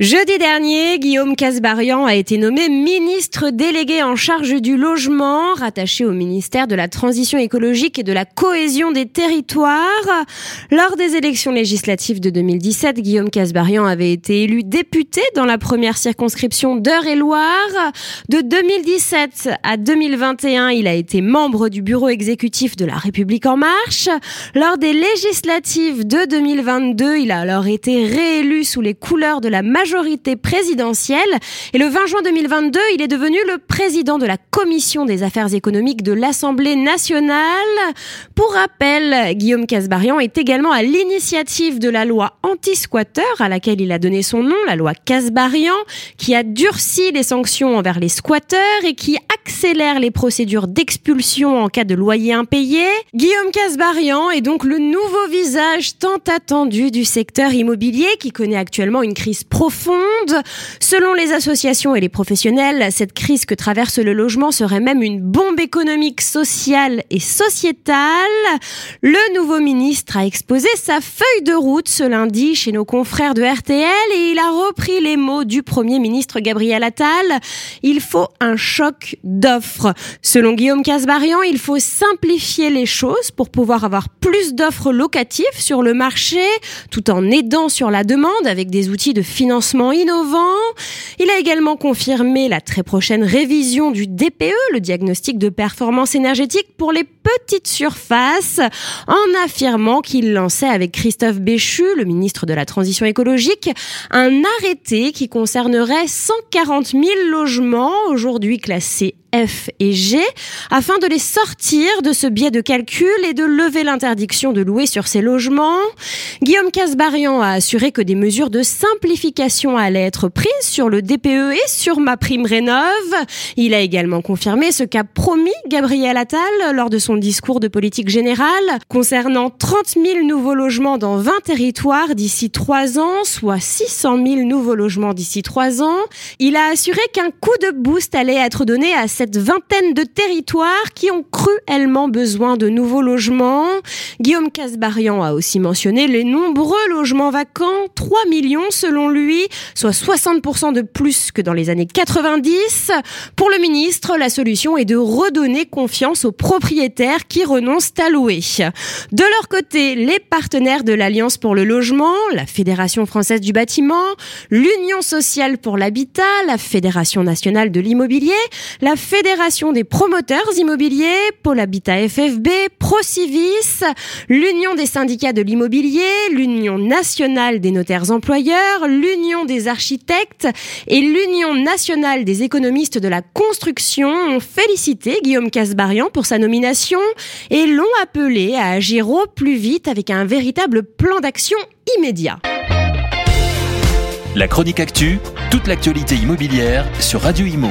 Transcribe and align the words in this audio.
Jeudi 0.00 0.38
dernier, 0.38 0.98
Guillaume 0.98 1.36
Casbarian 1.36 2.04
a 2.04 2.16
été 2.16 2.36
nommé 2.36 2.68
ministre 2.68 3.50
délégué 3.50 4.02
en 4.02 4.16
charge 4.16 4.60
du 4.60 4.76
logement, 4.76 5.54
rattaché 5.54 6.04
au 6.04 6.10
ministère 6.10 6.66
de 6.66 6.74
la 6.74 6.88
Transition 6.88 7.38
écologique 7.38 8.00
et 8.00 8.02
de 8.02 8.12
la 8.12 8.24
cohésion 8.24 8.90
des 8.90 9.06
territoires. 9.06 10.24
Lors 10.72 10.96
des 10.96 11.14
élections 11.14 11.52
législatives 11.52 12.18
de 12.18 12.30
2017, 12.30 13.02
Guillaume 13.02 13.30
Casbarian 13.30 13.84
avait 13.84 14.10
été 14.10 14.42
élu 14.42 14.64
député 14.64 15.20
dans 15.36 15.44
la 15.44 15.58
première 15.58 15.96
circonscription 15.96 16.74
d'Eure-et-Loire. 16.74 17.92
De 18.28 18.40
2017 18.40 19.50
à 19.62 19.76
2021, 19.76 20.70
il 20.70 20.88
a 20.88 20.94
été 20.94 21.20
membre 21.20 21.68
du 21.68 21.82
bureau 21.82 22.08
exécutif 22.08 22.74
de 22.74 22.84
la 22.84 22.96
République 22.96 23.46
en 23.46 23.56
marche. 23.56 24.08
Lors 24.56 24.76
des 24.76 24.92
législatives 24.92 26.04
de 26.04 26.28
2022, 26.28 27.18
il 27.18 27.30
a 27.30 27.38
alors 27.38 27.68
été 27.68 28.08
réélu 28.08 28.64
sous 28.64 28.80
les 28.80 28.94
couleurs 28.94 29.40
de 29.40 29.48
la 29.48 29.62
majorité 29.84 30.34
présidentielle. 30.36 31.20
Et 31.74 31.78
le 31.78 31.84
20 31.84 32.06
juin 32.06 32.22
2022, 32.24 32.80
il 32.94 33.02
est 33.02 33.08
devenu 33.08 33.36
le 33.46 33.58
président 33.58 34.16
de 34.16 34.24
la 34.24 34.38
Commission 34.38 35.04
des 35.04 35.22
affaires 35.22 35.52
économiques 35.52 36.02
de 36.02 36.12
l'Assemblée 36.12 36.74
nationale. 36.74 37.44
Pour 38.34 38.54
rappel, 38.54 39.36
Guillaume 39.36 39.66
Casbarian 39.66 40.20
est 40.20 40.38
également 40.38 40.72
à 40.72 40.82
l'initiative 40.82 41.80
de 41.80 41.90
la 41.90 42.06
loi 42.06 42.38
anti-squatter 42.42 43.20
à 43.40 43.50
laquelle 43.50 43.82
il 43.82 43.92
a 43.92 43.98
donné 43.98 44.22
son 44.22 44.42
nom, 44.42 44.56
la 44.66 44.74
loi 44.74 44.94
Casbarian, 44.94 45.74
qui 46.16 46.34
a 46.34 46.42
durci 46.42 47.12
les 47.12 47.22
sanctions 47.22 47.76
envers 47.76 48.00
les 48.00 48.08
squatteurs 48.08 48.84
et 48.86 48.94
qui 48.94 49.18
accélère 49.38 50.00
les 50.00 50.10
procédures 50.10 50.66
d'expulsion 50.66 51.62
en 51.62 51.68
cas 51.68 51.84
de 51.84 51.94
loyer 51.94 52.32
impayé. 52.32 52.86
Guillaume 53.14 53.50
Casbarian 53.52 54.30
est 54.30 54.40
donc 54.40 54.64
le 54.64 54.78
nouveau 54.78 55.28
visage 55.30 55.98
tant 55.98 56.22
attendu 56.34 56.90
du 56.90 57.04
secteur 57.04 57.52
immobilier 57.52 58.08
qui 58.18 58.30
connaît 58.30 58.56
actuellement 58.56 59.02
une 59.02 59.12
crise 59.12 59.44
profonde 59.44 59.73
Selon 60.80 61.14
les 61.14 61.32
associations 61.32 61.94
et 61.94 62.00
les 62.00 62.08
professionnels, 62.08 62.90
cette 62.92 63.12
crise 63.12 63.46
que 63.46 63.54
traverse 63.54 63.98
le 63.98 64.12
logement 64.12 64.52
serait 64.52 64.80
même 64.80 65.02
une 65.02 65.20
bombe 65.20 65.60
économique, 65.60 66.20
sociale 66.20 67.02
et 67.10 67.20
sociétale. 67.20 67.98
Le 69.02 69.34
nouveau 69.34 69.60
ministre 69.60 70.16
a 70.16 70.26
exposé 70.26 70.68
sa 70.76 71.00
feuille 71.00 71.42
de 71.42 71.54
route 71.54 71.88
ce 71.88 72.04
lundi 72.04 72.54
chez 72.54 72.72
nos 72.72 72.84
confrères 72.84 73.34
de 73.34 73.42
RTL 73.42 73.84
et 74.14 74.30
il 74.30 74.38
a 74.38 74.50
repris 74.50 75.00
les 75.00 75.16
mots 75.16 75.44
du 75.44 75.62
Premier 75.62 75.98
ministre 75.98 76.40
Gabriel 76.40 76.82
Attal. 76.82 77.40
Il 77.82 78.00
faut 78.00 78.28
un 78.40 78.56
choc 78.56 79.16
d'offres. 79.24 79.94
Selon 80.22 80.52
Guillaume 80.52 80.82
Casbarian, 80.82 81.42
il 81.42 81.58
faut 81.58 81.78
simplifier 81.78 82.70
les 82.70 82.86
choses 82.86 83.30
pour 83.30 83.50
pouvoir 83.50 83.84
avoir 83.84 84.08
plus 84.08 84.54
d'offres 84.54 84.92
locatives 84.92 85.44
sur 85.58 85.82
le 85.82 85.94
marché 85.94 86.42
tout 86.90 87.10
en 87.10 87.30
aidant 87.30 87.68
sur 87.68 87.90
la 87.90 88.04
demande 88.04 88.46
avec 88.46 88.70
des 88.70 88.88
outils 88.88 89.14
de 89.14 89.22
financement 89.22 89.63
innovant. 89.72 90.56
Il 91.18 91.30
a 91.30 91.38
également 91.38 91.76
confirmé 91.76 92.48
la 92.48 92.60
très 92.60 92.82
prochaine 92.82 93.22
révision 93.22 93.90
du 93.90 94.06
DPE, 94.06 94.52
le 94.72 94.80
diagnostic 94.80 95.38
de 95.38 95.48
performance 95.48 96.14
énergétique 96.14 96.76
pour 96.76 96.92
les 96.92 97.04
petites 97.04 97.68
surfaces, 97.68 98.60
en 99.06 99.44
affirmant 99.44 100.00
qu'il 100.00 100.32
lançait 100.32 100.68
avec 100.68 100.92
Christophe 100.92 101.40
Béchu, 101.40 101.84
le 101.96 102.04
ministre 102.04 102.46
de 102.46 102.52
la 102.52 102.66
Transition 102.66 103.06
écologique, 103.06 103.70
un 104.10 104.42
arrêté 104.58 105.12
qui 105.12 105.28
concernerait 105.28 106.06
140 106.06 106.88
000 106.88 107.04
logements 107.30 107.94
aujourd'hui 108.10 108.58
classés 108.58 109.14
F 109.34 109.68
et 109.80 109.92
G 109.92 110.20
afin 110.70 110.98
de 110.98 111.06
les 111.06 111.18
sortir 111.18 112.02
de 112.02 112.12
ce 112.12 112.28
biais 112.28 112.52
de 112.52 112.60
calcul 112.60 113.08
et 113.28 113.34
de 113.34 113.44
lever 113.44 113.82
l'interdiction 113.82 114.52
de 114.52 114.60
louer 114.60 114.86
sur 114.86 115.08
ces 115.08 115.20
logements. 115.20 115.80
Guillaume 116.42 116.70
Casbarian 116.70 117.40
a 117.40 117.48
assuré 117.48 117.90
que 117.90 118.00
des 118.00 118.14
mesures 118.14 118.50
de 118.50 118.62
simplification 118.62 119.76
allaient 119.76 120.04
être 120.04 120.28
prises 120.28 120.48
sur 120.62 120.88
le 120.88 121.02
DPE 121.02 121.54
et 121.54 121.68
sur 121.68 121.98
ma 121.98 122.16
prime 122.16 122.46
rénove. 122.46 122.82
Il 123.56 123.74
a 123.74 123.80
également 123.80 124.22
confirmé 124.22 124.70
ce 124.70 124.84
qu'a 124.84 125.04
promis 125.04 125.50
Gabriel 125.68 126.16
Attal 126.16 126.40
lors 126.72 126.90
de 126.90 126.98
son 126.98 127.16
discours 127.16 127.58
de 127.58 127.68
politique 127.68 128.08
générale 128.08 128.44
concernant 128.88 129.50
30 129.50 129.96
000 130.02 130.24
nouveaux 130.24 130.54
logements 130.54 130.98
dans 130.98 131.16
20 131.16 131.32
territoires 131.44 132.14
d'ici 132.14 132.50
3 132.50 132.98
ans, 132.98 133.24
soit 133.24 133.60
600 133.60 134.24
000 134.24 134.46
nouveaux 134.46 134.74
logements 134.74 135.14
d'ici 135.14 135.42
3 135.42 135.82
ans. 135.82 135.98
Il 136.38 136.56
a 136.56 136.66
assuré 136.66 137.00
qu'un 137.12 137.30
coup 137.30 137.56
de 137.62 137.72
boost 137.72 138.14
allait 138.14 138.34
être 138.34 138.64
donné 138.64 138.94
à 138.94 139.08
cette 139.08 139.23
cette 139.24 139.38
vingtaine 139.38 139.94
de 139.94 140.02
territoires 140.02 140.92
qui 140.94 141.10
ont 141.10 141.24
cruellement 141.32 142.08
besoin 142.08 142.58
de 142.58 142.68
nouveaux 142.68 143.00
logements. 143.00 143.68
Guillaume 144.20 144.50
Casbarian 144.50 145.22
a 145.22 145.32
aussi 145.32 145.60
mentionné 145.60 146.06
les 146.08 146.24
nombreux 146.24 146.90
logements 146.90 147.30
vacants, 147.30 147.88
3 147.94 148.26
millions 148.28 148.70
selon 148.70 149.08
lui, 149.08 149.46
soit 149.74 149.92
60% 149.92 150.74
de 150.74 150.82
plus 150.82 151.32
que 151.32 151.40
dans 151.40 151.54
les 151.54 151.70
années 151.70 151.86
90. 151.86 152.90
Pour 153.34 153.48
le 153.48 153.56
ministre, 153.62 154.18
la 154.18 154.28
solution 154.28 154.76
est 154.76 154.84
de 154.84 154.96
redonner 154.96 155.64
confiance 155.64 156.26
aux 156.26 156.32
propriétaires 156.32 157.26
qui 157.26 157.46
renoncent 157.46 157.94
à 157.98 158.10
louer. 158.10 158.40
De 159.12 159.22
leur 159.22 159.48
côté, 159.48 159.94
les 159.94 160.18
partenaires 160.18 160.84
de 160.84 160.92
l'Alliance 160.92 161.38
pour 161.38 161.54
le 161.54 161.64
logement, 161.64 162.12
la 162.34 162.44
Fédération 162.44 163.06
française 163.06 163.40
du 163.40 163.54
bâtiment, 163.54 164.04
l'Union 164.50 165.00
sociale 165.00 165.56
pour 165.56 165.78
l'habitat, 165.78 166.22
la 166.46 166.58
Fédération 166.58 167.22
nationale 167.22 167.70
de 167.70 167.80
l'immobilier, 167.80 168.32
la 168.82 168.96
Fédération 169.16 169.70
des 169.70 169.84
promoteurs 169.84 170.58
immobiliers, 170.58 171.30
Pôle 171.44 171.60
Habitat 171.60 172.08
FFB, 172.08 172.48
Procivis, 172.80 173.84
l'Union 174.28 174.74
des 174.74 174.86
syndicats 174.86 175.32
de 175.32 175.40
l'immobilier, 175.40 176.02
l'Union 176.32 176.78
nationale 176.78 177.60
des 177.60 177.70
notaires 177.70 178.10
employeurs, 178.10 178.88
l'Union 178.88 179.44
des 179.44 179.68
architectes 179.68 180.48
et 180.88 181.00
l'Union 181.00 181.54
nationale 181.54 182.24
des 182.24 182.42
économistes 182.42 182.98
de 182.98 183.06
la 183.06 183.22
construction 183.22 184.08
ont 184.08 184.40
félicité 184.40 185.20
Guillaume 185.22 185.52
Casbarian 185.52 186.08
pour 186.12 186.26
sa 186.26 186.38
nomination 186.38 186.98
et 187.50 187.68
l'ont 187.68 187.84
appelé 188.02 188.56
à 188.56 188.70
agir 188.70 189.08
au 189.08 189.28
plus 189.32 189.54
vite 189.54 189.86
avec 189.86 190.10
un 190.10 190.24
véritable 190.24 190.82
plan 190.82 191.20
d'action 191.20 191.58
immédiat. 191.96 192.40
La 194.34 194.48
chronique 194.48 194.80
actu, 194.80 195.20
toute 195.52 195.68
l'actualité 195.68 196.16
immobilière 196.16 196.84
sur 196.98 197.20
Radio 197.20 197.46
Imo 197.46 197.70